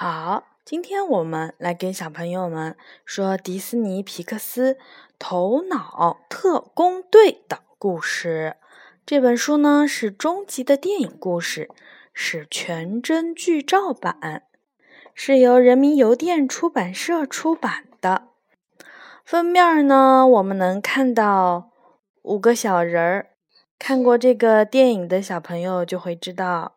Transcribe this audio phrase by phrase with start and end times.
[0.00, 4.74] 好，今天我们来给小朋友们说迪士尼皮克斯
[5.18, 8.58] 《头脑特工队》的故事。
[9.04, 11.68] 这本书呢是终极的电影故事，
[12.12, 14.44] 是全真剧照版，
[15.14, 18.28] 是由人民邮电出版社出版的。
[19.24, 21.72] 封面呢，我们能看到
[22.22, 23.30] 五个小人儿。
[23.80, 26.76] 看过这个电影的小朋友就会知道。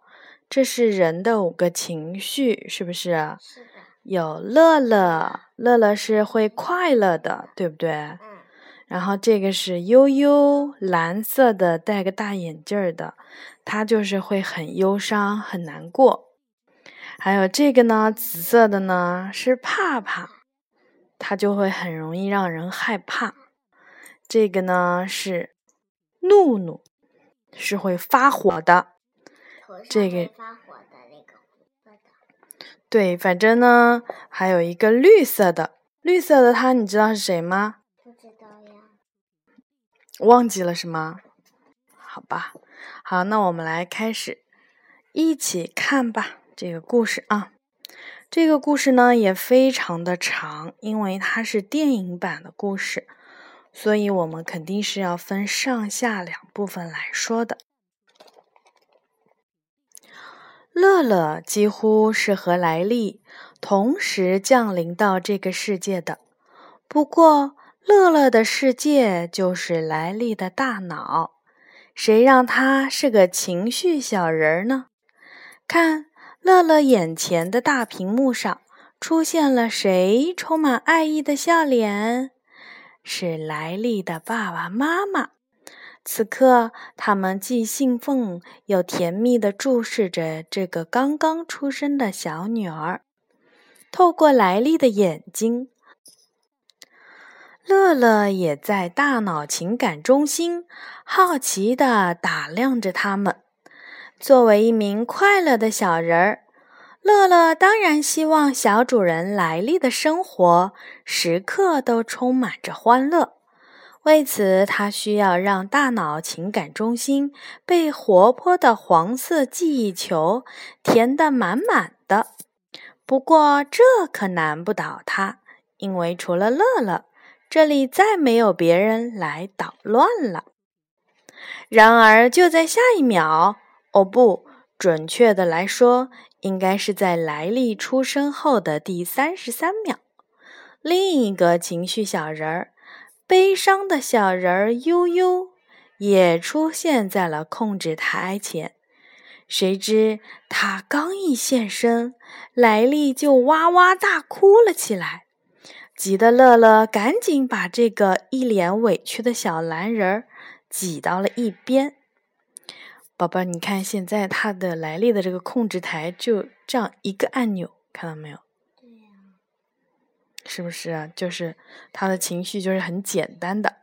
[0.51, 3.37] 这是人的五个情绪，是不是？
[3.39, 3.67] 是的。
[4.03, 7.89] 有乐乐，乐乐是会快乐的，对不对？
[7.89, 8.19] 嗯。
[8.85, 13.13] 然后这个是悠悠，蓝色的，戴个大眼镜儿的，
[13.63, 16.33] 他就是会很忧伤、很难过。
[17.17, 20.29] 还有这个呢，紫色的呢是怕怕，
[21.17, 23.35] 他就会很容易让人害怕。
[24.27, 25.55] 这个呢是
[26.19, 26.83] 怒怒，
[27.55, 28.87] 是会发火的。
[29.89, 30.29] 这个
[32.89, 37.77] 对，反正呢，还有一个绿色的，绿色的它，你知道是谁吗？
[38.03, 38.81] 不知道呀。
[40.19, 41.19] 忘记了是吗？
[41.95, 42.53] 好吧，
[43.03, 44.39] 好，那我们来开始
[45.13, 47.53] 一起看吧，这个故事啊，
[48.29, 53.07] 这个故事呢也非常的长，因为它是电影版的故事，
[53.71, 57.57] 所以我们肯定是要分上下两部分来说的。
[60.73, 63.21] 乐乐几乎是和莱利
[63.59, 66.19] 同时降临到这个世界的，
[66.87, 67.55] 不过
[67.85, 71.31] 乐乐的世界就是莱利的大脑。
[71.93, 74.85] 谁让他是个情绪小人呢？
[75.67, 76.05] 看，
[76.41, 78.61] 乐乐眼前的大屏幕上
[78.99, 80.33] 出现了谁？
[80.35, 82.31] 充满爱意的笑脸，
[83.03, 85.31] 是莱利的爸爸妈妈。
[86.03, 93.01] 此刻，他们既兴奋又甜蜜地注视着这个刚刚出生的小女儿。
[93.91, 95.69] 透过莱利的眼睛，
[97.65, 100.65] 乐乐也在大脑情感中心
[101.03, 103.35] 好奇地打量着他们。
[104.19, 106.43] 作为一名快乐的小人儿，
[107.01, 110.73] 乐乐当然希望小主人莱利的生活
[111.05, 113.40] 时刻都充满着欢乐。
[114.03, 117.31] 为此，他需要让大脑情感中心
[117.67, 120.43] 被活泼的黄色记忆球
[120.81, 122.27] 填得满满的。
[123.05, 125.39] 不过，这可难不倒他，
[125.77, 127.05] 因为除了乐乐，
[127.47, 130.45] 这里再没有别人来捣乱了。
[131.69, 133.57] 然而，就在下一秒，
[133.91, 134.47] 哦，不，
[134.79, 139.97] 准确的来说，应该是在莱利出生后的第三十三秒，
[140.81, 142.73] 另一个情绪小人儿。
[143.31, 145.51] 悲伤的小人儿悠悠
[145.99, 148.73] 也出现在了控制台前。
[149.47, 150.19] 谁知
[150.49, 152.13] 他刚一现身，
[152.53, 155.27] 莱利就哇哇大哭了起来，
[155.95, 160.27] 急得乐乐赶紧把这个一脸委屈的小蓝人儿
[160.69, 161.95] 挤到了一边。
[163.15, 168.39] 宝宝，你看现在他的莱利的这个控制台就这样一个按钮，看到没有？
[170.45, 171.09] 是不是啊？
[171.15, 171.55] 就是
[171.93, 173.77] 他的情绪就是很简单的。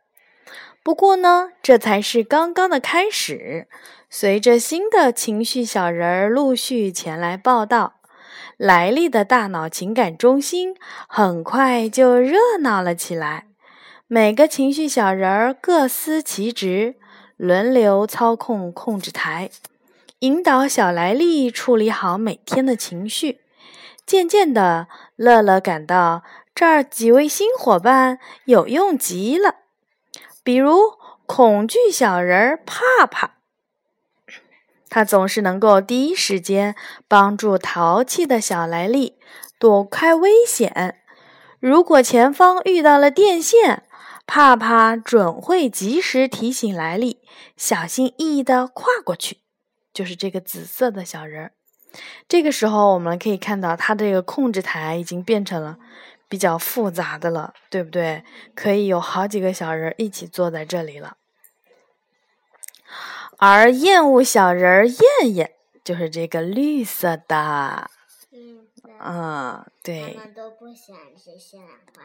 [0.82, 3.68] 不过呢，这才是刚刚的开始。
[4.08, 8.00] 随着新的情绪小人儿陆续前来报道，
[8.56, 10.74] 莱利的大脑情感中心
[11.06, 13.48] 很快就热闹了起来。
[14.06, 16.94] 每个情绪小人儿各司其职，
[17.36, 19.50] 轮流操控控制台，
[20.20, 23.40] 引导小莱利处理好每天的情绪。
[24.06, 26.22] 渐渐的，乐乐感到。
[26.58, 29.58] 这儿几位新伙伴有用极了，
[30.42, 30.76] 比如
[31.24, 33.36] 恐惧小人儿帕帕，
[34.88, 36.74] 他总是能够第一时间
[37.06, 39.20] 帮助淘气的小莱利
[39.60, 41.00] 躲开危险。
[41.60, 43.84] 如果前方遇到了电线，
[44.26, 47.20] 帕帕准会及时提醒莱利
[47.56, 49.38] 小心翼翼地跨过去。
[49.94, 51.52] 就是这个紫色的小人儿。
[52.26, 55.78] 这个时候，我们可以看到，它这个控制台已经变成了。
[56.28, 58.22] 比较复杂的了，对不对？
[58.54, 61.16] 可以有好几个小人一起坐在这里了。
[63.38, 65.52] 而厌恶小人儿燕燕
[65.84, 67.88] 就是这个绿色的，
[69.00, 70.14] 嗯，对。
[70.18, 72.02] 他们都不喜欢吃西兰花。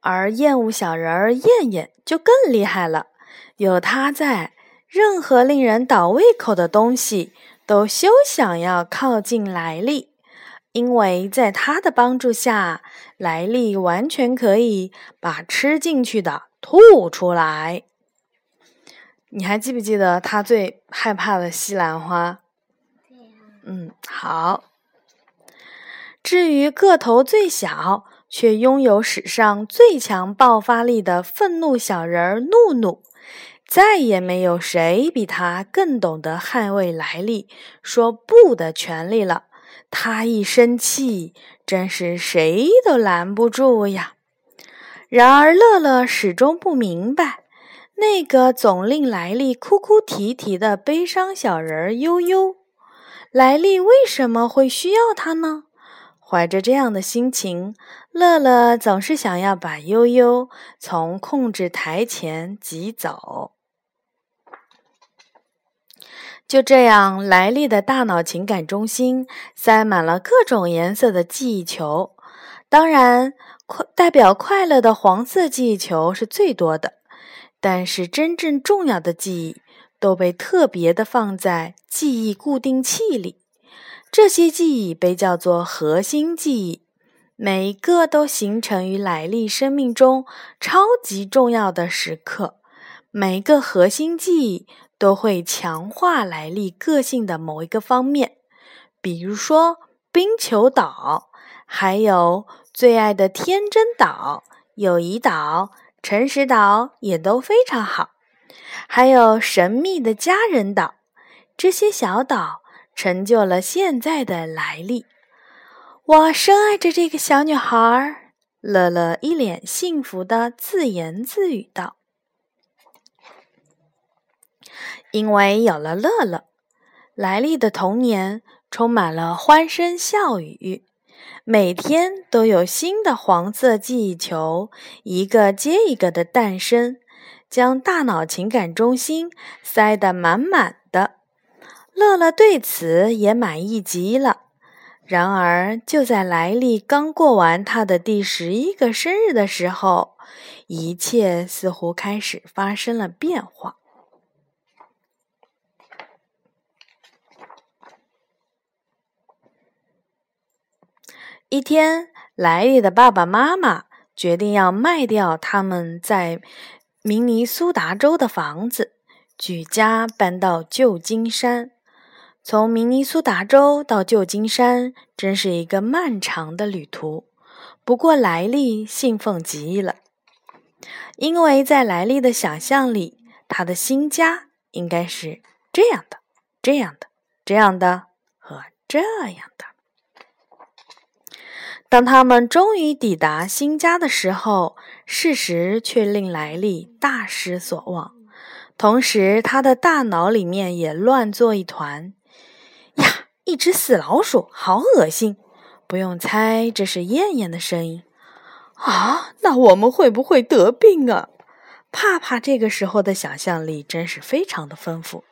[0.00, 3.08] 而厌恶小人儿燕燕就更厉害了，
[3.56, 4.52] 有他在，
[4.86, 7.32] 任何令人倒胃口的东西
[7.66, 10.11] 都休想要靠近来历。
[10.72, 12.82] 因为在他的帮助下，
[13.18, 14.90] 莱利完全可以
[15.20, 17.82] 把吃进去的吐出来。
[19.28, 22.40] 你还记不记得他最害怕的西兰花？
[23.08, 23.24] 对呀。
[23.64, 24.64] 嗯，好。
[26.22, 33.02] 至于个头最小却拥有史上最强爆发力的愤怒小人儿怒怒，
[33.66, 37.48] 再也没有谁比他更懂得捍卫莱利、
[37.82, 39.44] 说不的权利了。
[39.94, 41.34] 他一生气，
[41.66, 44.14] 真是谁都拦不住呀。
[45.10, 47.44] 然而，乐乐始终不明白，
[47.96, 52.56] 那个总令莱利哭哭啼啼的悲伤小人悠悠，
[53.30, 55.64] 莱利为什么会需要他呢？
[56.18, 57.74] 怀着这样的心情，
[58.10, 60.48] 乐乐总是想要把悠悠
[60.78, 63.52] 从控制台前挤走。
[66.52, 69.26] 就这样，莱利的大脑情感中心
[69.56, 72.14] 塞满了各种颜色的记忆球，
[72.68, 73.32] 当然，
[73.64, 76.92] 快代表快乐的黄色记忆球是最多的。
[77.58, 79.62] 但是，真正重要的记忆
[79.98, 83.38] 都被特别的放在记忆固定器里。
[84.10, 86.82] 这些记忆被叫做核心记忆，
[87.34, 90.26] 每一个都形成于莱利生命中
[90.60, 92.56] 超级重要的时刻。
[93.10, 94.66] 每一个核心记忆
[95.02, 98.36] 都会强化莱利个性的某一个方面，
[99.00, 99.78] 比如说
[100.12, 101.32] 冰球岛，
[101.66, 104.44] 还有最爱的天真岛、
[104.76, 108.10] 友谊岛、诚实岛也都非常好，
[108.86, 110.94] 还有神秘的家人岛，
[111.56, 112.62] 这些小岛。
[112.94, 115.06] 成就了现在的来历。
[116.04, 118.34] 我深爱着这个小女孩。
[118.60, 121.96] 乐乐一脸幸福的自言自语道
[125.12, 126.44] ：“因为有了乐乐，
[127.14, 130.86] 莱利的童年充满了欢声笑语，
[131.44, 134.70] 每天都有新的黄色记忆球
[135.02, 136.96] 一个接一个的诞生，
[137.50, 139.30] 将大脑情感中心
[139.62, 141.16] 塞得满满的。”
[141.92, 144.44] 乐乐对此也满意极了。
[145.04, 150.12] 然而，就在莱利刚过完他的第十一个生日的时候，
[150.68, 153.76] 一切似乎开始发生了变化。
[161.52, 163.84] 一天，莱利的爸爸妈妈
[164.16, 166.40] 决定要卖掉他们在
[167.02, 168.92] 明尼苏达州的房子，
[169.36, 171.72] 举家搬到旧金山。
[172.42, 177.26] 从明尼苏达州到旧金山，真是一个漫长的旅途。
[177.84, 179.96] 不过，莱利兴奋极了，
[181.16, 186.20] 因为在莱利的想象里，他的新家应该是这样的、
[186.62, 187.08] 这样的、
[187.44, 188.04] 这样的
[188.38, 189.71] 和这样的。
[191.92, 198.12] 当他们终于抵达新家的时候，事实却令莱利大失所望，
[198.78, 202.14] 同时他的大脑里面也乱作一团。
[202.94, 205.36] 呀，一只死老鼠，好恶心！
[205.86, 208.02] 不用猜，这是燕燕的声音。
[208.76, 211.28] 啊，那我们会不会得病啊？
[211.92, 215.24] 帕帕这个时候的想象力真是非常的丰富。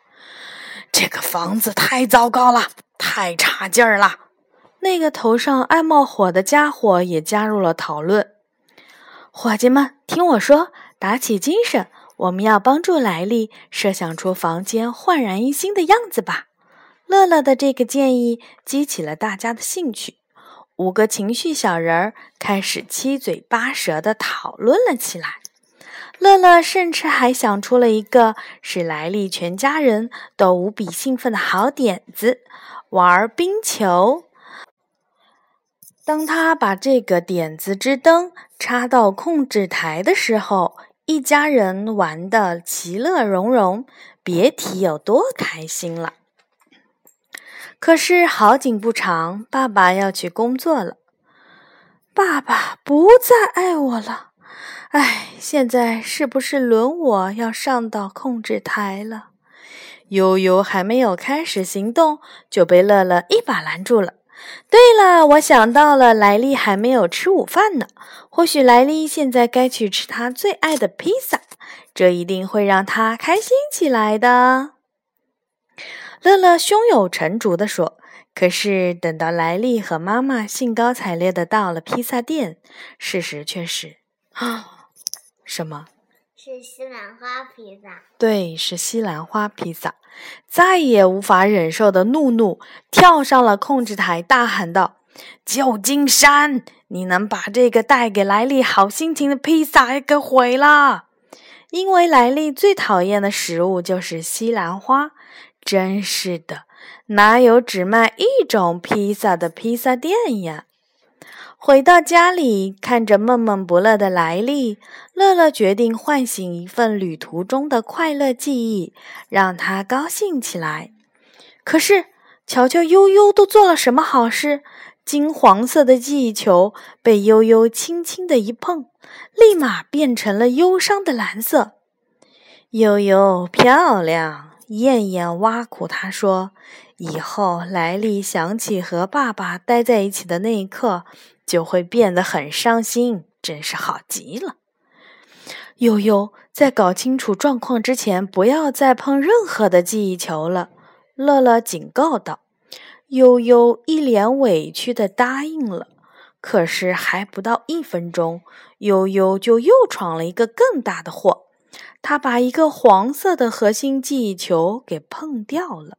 [0.93, 2.69] 这个房子太糟糕了，
[2.99, 4.17] 太差劲儿了。
[4.81, 8.32] 那个头上爱冒火的家伙也加入了讨论。
[9.31, 11.87] 伙计们，听我说，打起精神，
[12.17, 16.47] 我们要帮助莱利设想出房间焕然一新的样子吧。
[17.06, 20.17] 乐乐的这个建议激起了大家的兴趣，
[20.77, 25.37] 五个情绪小人儿开始七嘴八舌的讨论了起来。
[26.19, 32.41] 乐乐甚至还想出了一个使莱利全家人都无比兴奋的好点子——
[32.91, 34.25] 玩冰球。
[36.10, 43.86] 当他把这个点子之灯插到控制台的时候，一家人玩得其乐融融，
[44.24, 46.14] 别提有多开心了。
[47.79, 50.96] 可是好景不长，爸爸要去工作了。
[52.12, 54.31] 爸爸不再爱我了，
[54.88, 59.29] 唉，现在是不是轮我要上到控制台了？
[60.08, 62.19] 悠悠还没有开始行动，
[62.50, 64.14] 就被乐乐一把拦住了。
[64.69, 67.87] 对了，我想到了，莱利还没有吃午饭呢。
[68.29, 71.41] 或许莱利现在该去吃他最爱的披萨，
[71.93, 74.70] 这一定会让他开心起来的。
[76.23, 77.99] 乐乐胸有成竹地说
[78.35, 82.59] ：“可是等到莱利和妈妈兴高采烈地到了披萨店，
[82.99, 83.97] 事实却是……
[84.35, 84.89] 啊，
[85.44, 85.87] 什么？
[86.43, 88.01] 是西兰花披萨。
[88.17, 89.97] 对，是西兰花披萨。
[90.49, 92.59] 再也无法忍受的怒怒
[92.91, 94.97] 跳上了控制台，大喊道
[95.44, 101.09] ：‘旧金山，你能把这个带给莱利好心情的披萨给毁了？
[101.73, 105.11] 因为莱利最讨厌的食物就是西兰花。’”
[105.61, 106.63] 真是的，
[107.09, 110.65] 哪有只卖一种披萨的披萨店呀？
[111.62, 114.79] 回到家里，看着闷闷不乐的莱利，
[115.12, 118.94] 乐乐决定唤醒一份旅途中的快乐记忆，
[119.29, 120.90] 让他高兴起来。
[121.62, 122.06] 可是，
[122.46, 124.62] 瞧瞧悠悠都做了什么好事？
[125.05, 128.86] 金黄色的记忆球被悠悠轻轻的一碰，
[129.34, 131.72] 立马变成了忧伤的蓝色。
[132.70, 136.52] 悠悠漂亮，燕燕挖苦他说
[136.96, 141.05] ：“以后莱利想起和爸爸待在一起的那一刻。”
[141.51, 144.55] 就会变得很伤心，真是好极了。
[145.79, 150.71] 悠悠在搞清楚状况之前，不要再碰任何的记忆球了。
[151.17, 152.39] 乐乐警告道。
[153.09, 155.89] 悠悠一脸委屈的答应了。
[156.41, 158.43] 可是还不到一分钟，
[158.79, 161.47] 悠悠就又闯了一个更大的祸。
[162.01, 165.97] 他把一个黄色的核心记忆球给碰掉了。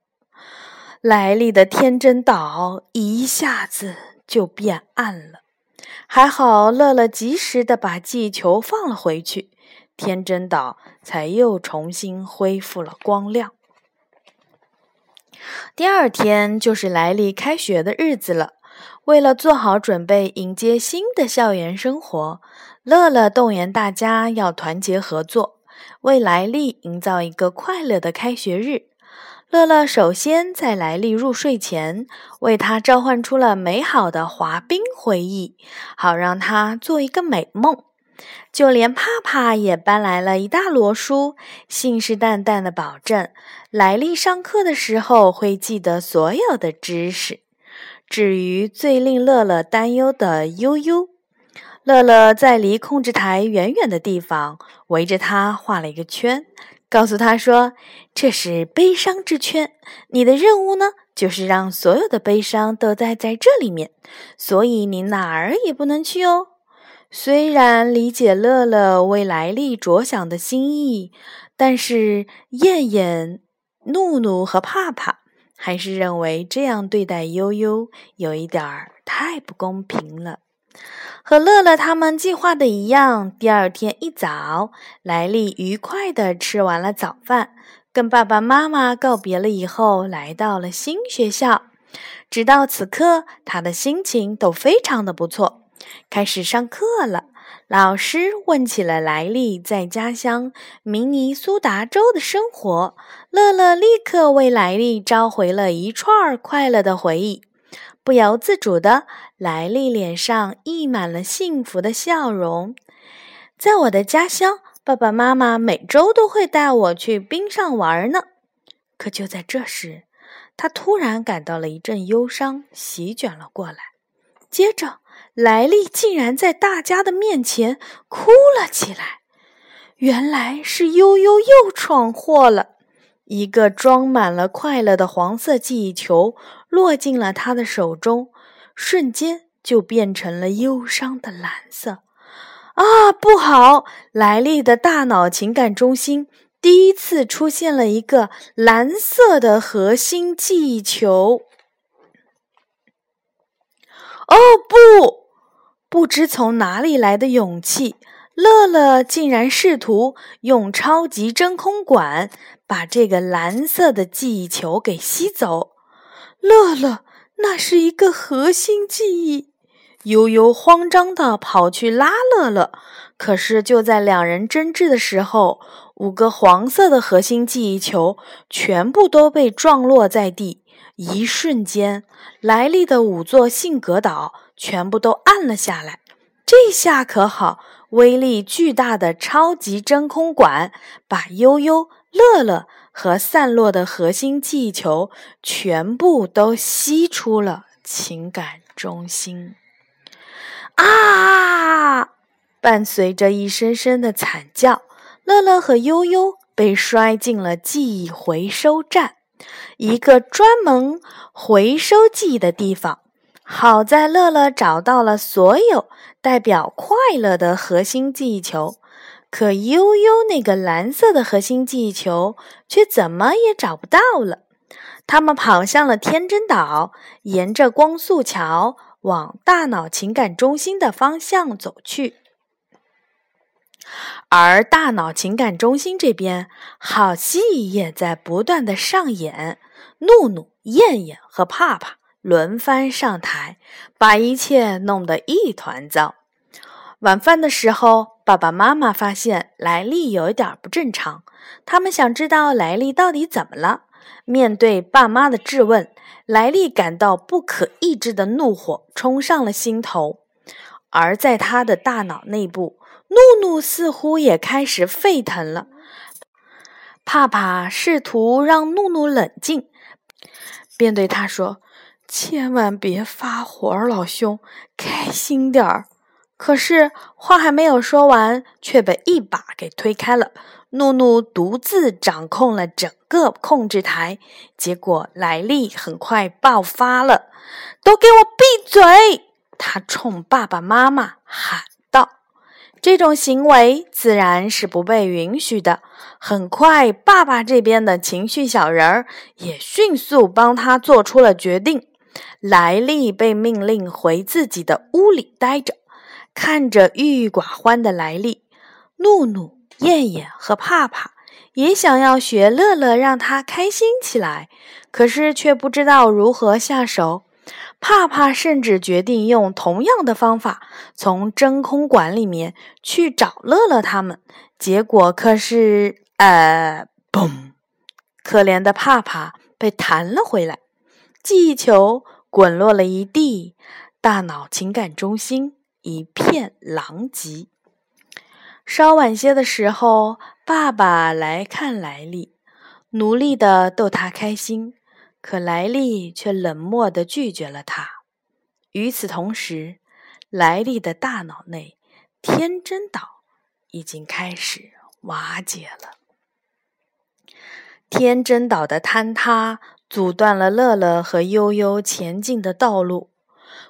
[1.01, 3.95] 莱利的天真岛一下子
[4.31, 5.39] 就变暗了。
[6.07, 9.51] 还好，乐乐及时的把气球放了回去，
[9.97, 13.51] 天真岛才又重新恢复了光亮。
[15.75, 18.53] 第二天就是莱利开学的日子了。
[19.03, 22.39] 为了做好准备迎接新的校园生活，
[22.83, 25.59] 乐乐动员大家要团结合作，
[26.01, 28.90] 为莱利营造一个快乐的开学日。
[29.51, 32.07] 乐乐首先在莱利入睡前，
[32.39, 35.57] 为他召唤出了美好的滑冰回忆，
[35.97, 37.83] 好让他做一个美梦。
[38.53, 41.35] 就连帕帕也搬来了一大摞书，
[41.67, 43.27] 信誓旦旦地保证
[43.69, 47.41] 莱利上课的时候会记得所有的知识。
[48.07, 51.09] 至于最令乐乐担忧的悠悠，
[51.83, 56.45] 乐乐在离控制台远远的地方围着他画了一个圈。
[56.91, 57.71] 告诉他说
[58.13, 59.71] ：“这是悲伤之圈，
[60.09, 63.91] 你的任务呢，就是让所有的悲伤都待在这里面，
[64.37, 66.47] 所以你哪儿也不能去哦。”
[67.09, 71.13] 虽然理解乐乐为莱利着想的心意，
[71.55, 73.39] 但是燕燕、
[73.85, 75.19] 怒怒和帕帕
[75.55, 80.39] 还是认为这样对待悠悠有一点儿太不公平了。
[81.23, 84.71] 和乐乐他们计划的一样，第二天一早，
[85.03, 87.51] 莱利愉快地吃完了早饭，
[87.93, 91.63] 跟爸爸妈妈告别了以后，来到了新学校。
[92.29, 95.67] 直到此刻，他的心情都非常的不错。
[96.09, 97.25] 开始上课了，
[97.67, 100.51] 老师问起了莱利在家乡
[100.83, 102.95] 明尼苏达州的生活，
[103.29, 107.41] 乐乐立刻为莱利召回了一串快乐的回忆。
[108.03, 109.05] 不由自主的，
[109.37, 112.73] 莱利脸上溢满了幸福的笑容。
[113.59, 118.23] 在我的家乡，爸爸妈妈每周都会带我去冰上玩呢。
[118.97, 120.05] 可就在这时，
[120.57, 123.77] 他突然感到了一阵忧伤席卷了过来。
[124.49, 124.97] 接着，
[125.35, 127.77] 莱利竟然在大家的面前
[128.07, 129.19] 哭了起来。
[129.97, 132.69] 原来是悠悠又闯祸了。
[133.31, 136.35] 一个装满了快乐的黄色记忆球
[136.67, 138.29] 落进了他的手中，
[138.75, 141.99] 瞬间就变成了忧伤的蓝色。
[142.73, 143.85] 啊，不好！
[144.11, 146.27] 莱利的大脑情感中心
[146.59, 151.43] 第一次出现了一个蓝色的核心记忆球。
[154.27, 154.35] 哦
[154.67, 155.21] 不！
[155.87, 157.95] 不知从哪里来的勇气。
[158.41, 162.31] 乐乐竟然试图用超级真空管
[162.65, 165.73] 把这个蓝色的记忆球给吸走。
[166.39, 167.03] 乐乐，
[167.37, 169.51] 那是一个核心记忆。
[170.05, 172.71] 悠悠慌张地跑去拉乐乐，
[173.15, 175.59] 可是就在两人争执的时候，
[175.97, 178.17] 五个黄色的核心记忆球
[178.49, 180.63] 全部都被撞落在地。
[180.95, 182.03] 一瞬间，
[182.39, 185.99] 莱利的五座性格岛全部都暗了下来。
[186.43, 187.59] 这下可好。
[187.91, 190.73] 威力巨大的超级真空管
[191.07, 195.09] 把悠悠、乐乐和散落的核心记忆球
[195.41, 199.55] 全部都吸出了情感中心。
[200.75, 202.09] 啊！
[202.61, 204.83] 伴随着一声声的惨叫，
[205.23, 209.15] 乐乐和悠悠被摔进了记忆回收站，
[209.77, 211.01] 一个专门
[211.33, 212.99] 回收记忆的地方。
[213.53, 215.89] 好在乐乐找到了所有
[216.21, 218.77] 代表快乐的核心记忆球，
[219.29, 222.37] 可悠悠那个蓝色的核心记忆球
[222.69, 224.39] 却怎么也找不到了。
[225.05, 226.93] 他们跑向了天真岛，
[227.23, 232.15] 沿着光速桥往大脑情感中心的方向走去。
[234.29, 239.59] 而大脑情感中心这边，好戏也在不断的上演。
[239.99, 241.97] 怒怒、燕燕和帕帕。
[242.21, 243.57] 轮番上台，
[243.97, 246.15] 把一切弄得一团糟。
[246.99, 251.23] 晚饭的时候，爸爸妈妈发现莱利有一点不正常，
[251.65, 253.85] 他们想知道莱利到底怎么了。
[254.25, 255.89] 面对爸妈的质问，
[256.27, 260.19] 莱利感到不可抑制的怒火冲上了心头，
[260.91, 265.65] 而在他的大脑内部，怒怒似乎也开始沸腾了。
[267.03, 269.67] 帕帕试图让怒怒冷静，
[270.77, 271.61] 便对他说
[272.13, 274.37] ：“千万别发火，老兄，
[274.75, 275.85] 开心点儿。”
[276.35, 280.31] 可是话还没有说完，却被一把给推开了。
[280.71, 284.19] 怒怒独自掌控了整个控制台，
[284.57, 287.29] 结果莱利很快爆发了。
[287.81, 289.25] 都给我闭嘴！
[289.57, 292.09] 他冲爸爸妈妈喊道
[292.81, 295.81] ：“这种行为自然是不被允许的。”
[296.19, 299.05] 很快，爸爸这边的情绪小人儿
[299.37, 301.87] 也迅速帮他做出了决定。
[302.39, 305.75] 莱利被命令回自己的屋里待着。
[306.33, 308.43] 看着郁郁寡欢的莱利，
[308.97, 311.11] 怒怒、燕燕和帕帕
[311.53, 314.47] 也想要学乐乐，让他开心起来，
[314.91, 317.23] 可是却不知道如何下手。
[317.81, 320.61] 帕帕甚至决定用同样的方法
[320.95, 322.53] 从真空管里面
[322.83, 324.19] 去找乐乐他们，
[324.57, 325.97] 结果可是……
[326.17, 327.53] 呃，嘣！
[328.23, 330.59] 可怜的帕帕被弹了回来，
[331.23, 333.55] 记忆球滚落了一地，
[334.01, 335.55] 大脑情感中心。
[335.83, 337.47] 一片狼藉。
[338.67, 342.35] 稍晚些的时候，爸爸来看莱利，
[342.91, 344.75] 努力的逗他开心，
[345.21, 348.03] 可莱利却冷漠的拒绝了他。
[348.73, 349.79] 与此同时，
[350.29, 351.77] 莱利的大脑内
[352.21, 353.23] 天真岛
[353.71, 355.97] 已经开始瓦解了。
[357.89, 359.59] 天真岛的坍塌
[359.91, 363.09] 阻断了乐乐和悠悠前进的道路。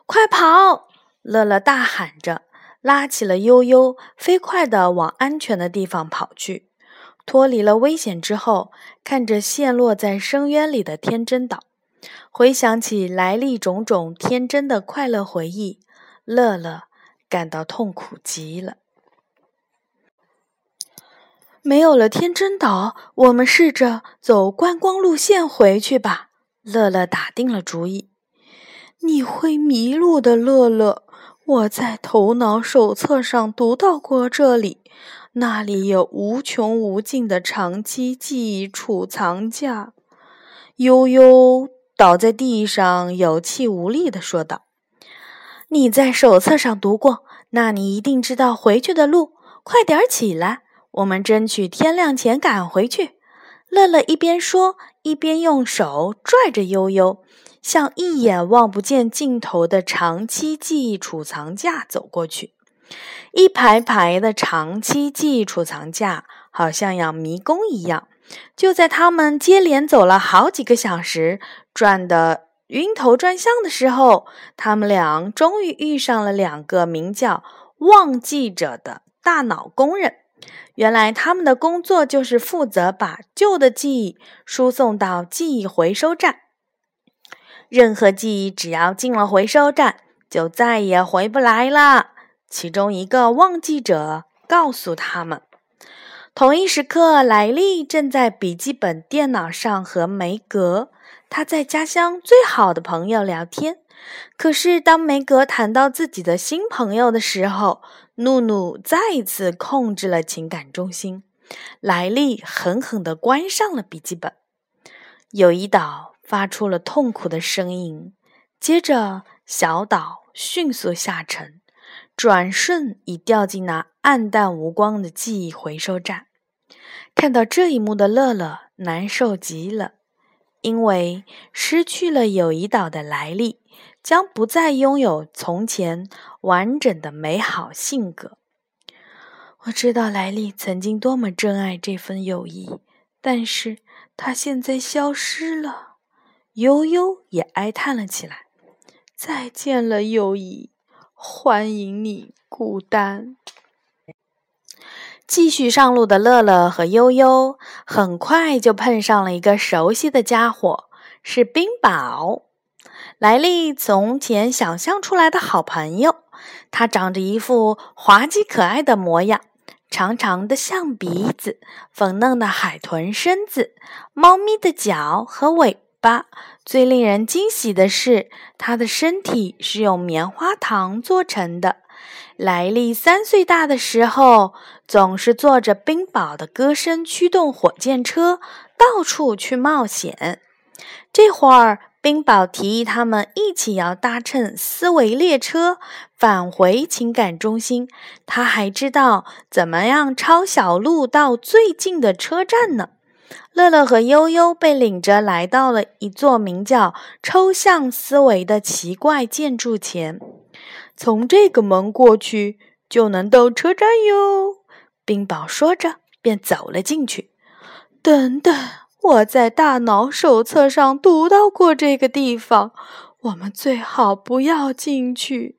[0.06, 0.88] 快跑！
[1.24, 2.44] 乐乐大喊着，
[2.80, 6.69] 拉起了悠悠，飞快地往安全的地方跑去。
[7.26, 8.72] 脱离了危险之后，
[9.04, 11.63] 看着陷落在深渊里的天真岛，
[12.30, 15.80] 回想起来历种种天真的快乐回忆，
[16.24, 16.84] 乐乐
[17.28, 18.76] 感到痛苦极了。
[21.63, 26.30] 没有了天真岛，我们试着走观光路线回去吧。
[26.63, 28.10] 乐乐打定了主意。
[29.02, 31.04] 你会迷路的，乐乐。
[31.45, 34.80] 我在头脑手册上读到过这里，
[35.34, 39.93] 那里有无穷无尽的长期记忆储藏架。
[40.78, 44.63] 悠悠倒在地上，有气无力地说道
[45.69, 49.34] ：“你在手册上读过，那你一定知道回去的路。
[49.63, 50.61] 快点起来，
[50.91, 53.12] 我们争取天亮前赶回去。”
[53.69, 57.23] 乐乐一边说，一边用手拽着悠悠。
[57.62, 62.56] 向一眼望不见尽头的长期记忆储藏架走过去，
[63.34, 68.08] 一排排的长期记忆储藏架好像要迷宫一样。
[68.56, 71.39] 就在他们接连走了好几个小时，
[71.71, 74.25] 转得晕头转向的时候，
[74.58, 77.43] 他们俩终于遇上了两个名叫
[77.77, 80.15] “忘记者”的大脑工人。
[80.75, 86.38] 原来他们的工作就是负责把旧的记忆输送到记忆回收站。
[87.69, 89.97] 任何记忆只要进了回收站，
[90.30, 92.12] 就再也回不来了。
[92.49, 95.41] 其中一个忘记者告诉他们。
[96.34, 100.89] 同一时刻，莱利正在笔记本电脑上和梅格
[101.30, 103.77] 他在家乡最好的朋友聊天。
[104.36, 107.82] 可是，当梅格谈到自己的新朋友的时候，
[108.21, 111.23] 怒怒再次控制了情感中心。
[111.79, 114.34] 莱利狠狠地关上了笔记本。
[115.31, 116.10] 友谊岛。
[116.23, 118.13] 发出了痛苦的声音，
[118.57, 121.60] 接着小岛迅速下沉，
[122.15, 126.27] 转瞬已掉进那暗淡无光的记忆回收站。
[127.13, 129.95] 看到这一幕的乐乐难受极了，
[130.62, 133.60] 因为失去了友谊岛的来历，
[134.04, 136.10] 将不再拥有从前
[136.42, 138.38] 完整的美好性格。
[139.66, 142.80] 我知道莱利曾经多么珍爱这份友谊，
[143.22, 143.78] 但是
[144.18, 145.90] 他现在消失了。
[146.54, 148.48] 悠悠也哀叹了起来
[149.16, 150.72] ：“再见了，友谊，
[151.14, 153.38] 欢迎你，孤单。”
[155.26, 160.90] 继续上路的乐乐和悠悠很快就碰上了一个熟悉的家伙，
[161.24, 162.48] 是冰宝，
[163.21, 166.15] 莱利从前想象出来的好朋友。
[166.71, 169.41] 他长着一副滑稽可爱的模样，
[169.91, 171.60] 长长的象鼻子，
[171.91, 173.75] 粉嫩的海豚身子，
[174.13, 175.77] 猫咪的脚和尾。
[176.01, 176.25] 巴。
[176.65, 181.75] 最令人惊喜的是，它的身体是用棉花糖做成的。
[182.38, 184.55] 莱利三岁大的时候，
[184.88, 188.39] 总是坐着冰雹的歌声驱动火箭车
[188.75, 190.41] 到处去冒险。
[191.13, 195.78] 这会儿，冰雹提议他们一起要搭乘思维列车
[196.18, 197.88] 返回情感中心。
[198.26, 202.90] 他还知道怎么样抄小路到最近的车站呢。
[203.54, 210.20] 乐乐和悠悠被领着来到了一座名叫“抽象思维”的奇怪建筑前。
[210.98, 212.58] 从这个门过去
[212.90, 214.58] 就能到车站哟。
[215.06, 217.32] 冰雹说着，便走了进去。
[218.02, 218.54] 等等，
[219.02, 222.72] 我在大脑手册上读到过这个地方，
[223.22, 225.58] 我们最好不要进去。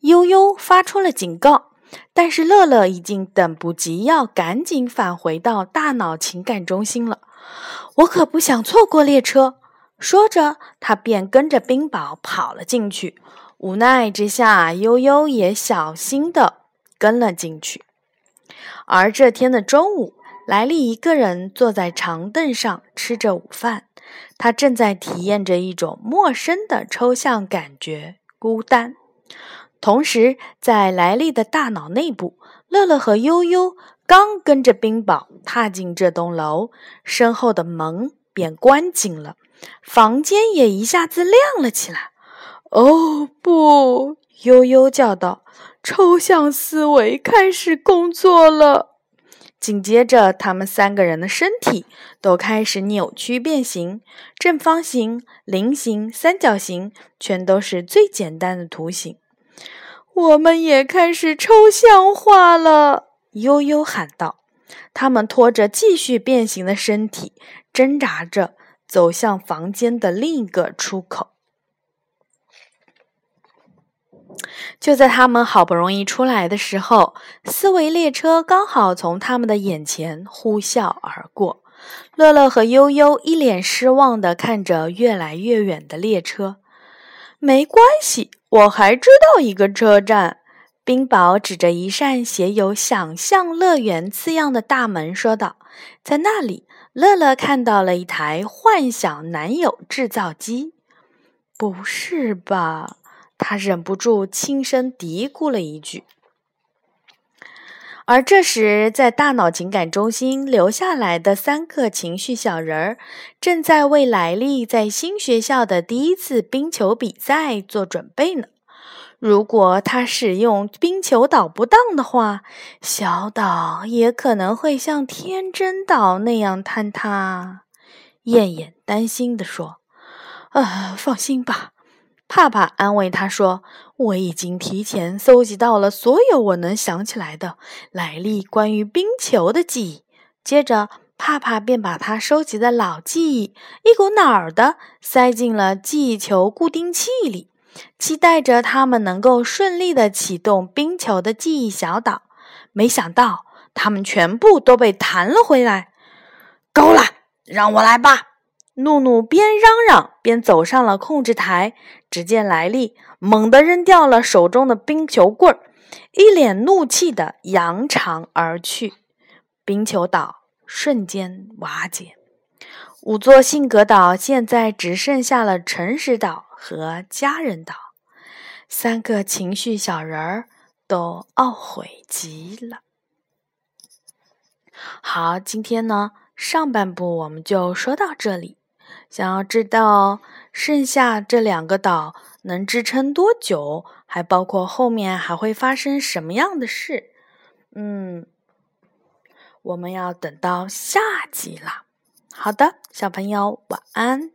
[0.00, 1.66] 悠悠发出了警告。
[2.12, 7.18] 但是乐乐已经等不及要赶紧返回到大脑情感中心了，
[7.96, 9.56] 我可不想错过列车。
[9.98, 13.16] 说着，他便跟着冰雹跑了进去。
[13.58, 16.58] 无奈之下，悠悠也小心地
[16.96, 17.82] 跟了进去。
[18.86, 20.14] 而这天的中午，
[20.50, 23.84] 莱利一个人坐在长凳上吃着午饭，
[24.36, 28.96] 他正在体验着一种陌生的抽象感觉——孤单。
[29.80, 32.36] 同时，在莱利的大脑内部，
[32.66, 33.76] 乐乐和悠悠
[34.08, 36.72] 刚跟着冰雹踏进这栋楼，
[37.04, 39.36] 身后的门便关紧了，
[39.80, 42.10] 房间也一下子亮了起来。
[42.72, 44.16] 哦不！
[44.42, 45.44] 悠悠叫道
[45.84, 48.88] ：“抽象思维开始工作了。”
[49.60, 51.84] 紧接着，他们三个人的身体
[52.20, 54.00] 都开始扭曲变形，
[54.38, 59.18] 正方形、菱形、三角形，全都是最简单的图形。
[60.14, 64.40] 我们也开始抽象化了，悠悠喊道。
[64.94, 67.34] 他们拖着继续变形的身体，
[67.72, 68.54] 挣扎着
[68.88, 71.32] 走向房间的另一个出口。
[74.78, 77.14] 就在他们好不容易出来的时候，
[77.44, 81.62] 思维列车刚好从他们的眼前呼啸而过。
[82.14, 86.56] 乐乐和悠悠一脸失望地看着越来越远的列车。
[87.38, 88.30] 没关系。
[88.50, 90.38] 我还知道一个车站，
[90.84, 95.54] 冰雹指着一扇写有“想象乐园”字样的大门说道
[96.02, 100.74] ：“在那里，乐乐看到了一台幻想男友制造机。”
[101.56, 102.96] 不是吧？
[103.40, 106.04] 他忍不住轻声嘀咕了一句。
[108.06, 112.98] 而这时，在大脑情感中心留下来的三个情绪小人儿，
[113.40, 118.48] 正在为莱利在新学校的第一次冰球比赛做准备呢。
[119.20, 122.42] 如果他使用冰球岛不当的话，
[122.82, 127.62] 小岛也可能会像天真岛那样坍塌。
[128.24, 129.76] 燕燕担心地说
[130.50, 131.72] ：“啊，放心吧。”
[132.32, 133.64] 帕帕安慰他说
[133.98, 137.58] ：“我已经提前搜集到了所有我能想起来的
[137.90, 140.04] 莱利关于冰球的记忆。”
[140.44, 140.88] 接着，
[141.18, 147.48] 帕帕便把他收集的老记忆一股脑儿的塞进了记忆球固定器里，
[147.98, 152.22] 期待着他们能够顺利的启动冰球的记忆小岛。
[152.70, 155.88] 没想到，他们全部都被弹了回来。
[156.72, 157.02] 够了，
[157.44, 158.28] 让我来吧！
[158.82, 161.74] 怒怒边嚷嚷边走上了控制台，
[162.10, 165.60] 只见莱利猛地扔掉了手中的冰球棍儿，
[166.12, 168.94] 一脸怒气地扬长而去。
[169.64, 172.16] 冰球岛瞬间瓦解，
[173.02, 177.74] 五座性格岛现在只剩下了诚实岛和家人岛。
[178.68, 180.48] 三个情绪小人儿
[180.86, 182.80] 都懊悔极了。
[185.02, 188.56] 好，今天呢，上半部我们就说到这里。
[189.10, 190.20] 想要知道
[190.52, 197.10] 剩下这两个岛能支撑多久，还包括后面还会发生什么样的事？
[197.74, 198.24] 嗯，
[199.62, 201.82] 我们要等到下集了。
[202.32, 204.30] 好的，小朋友晚安。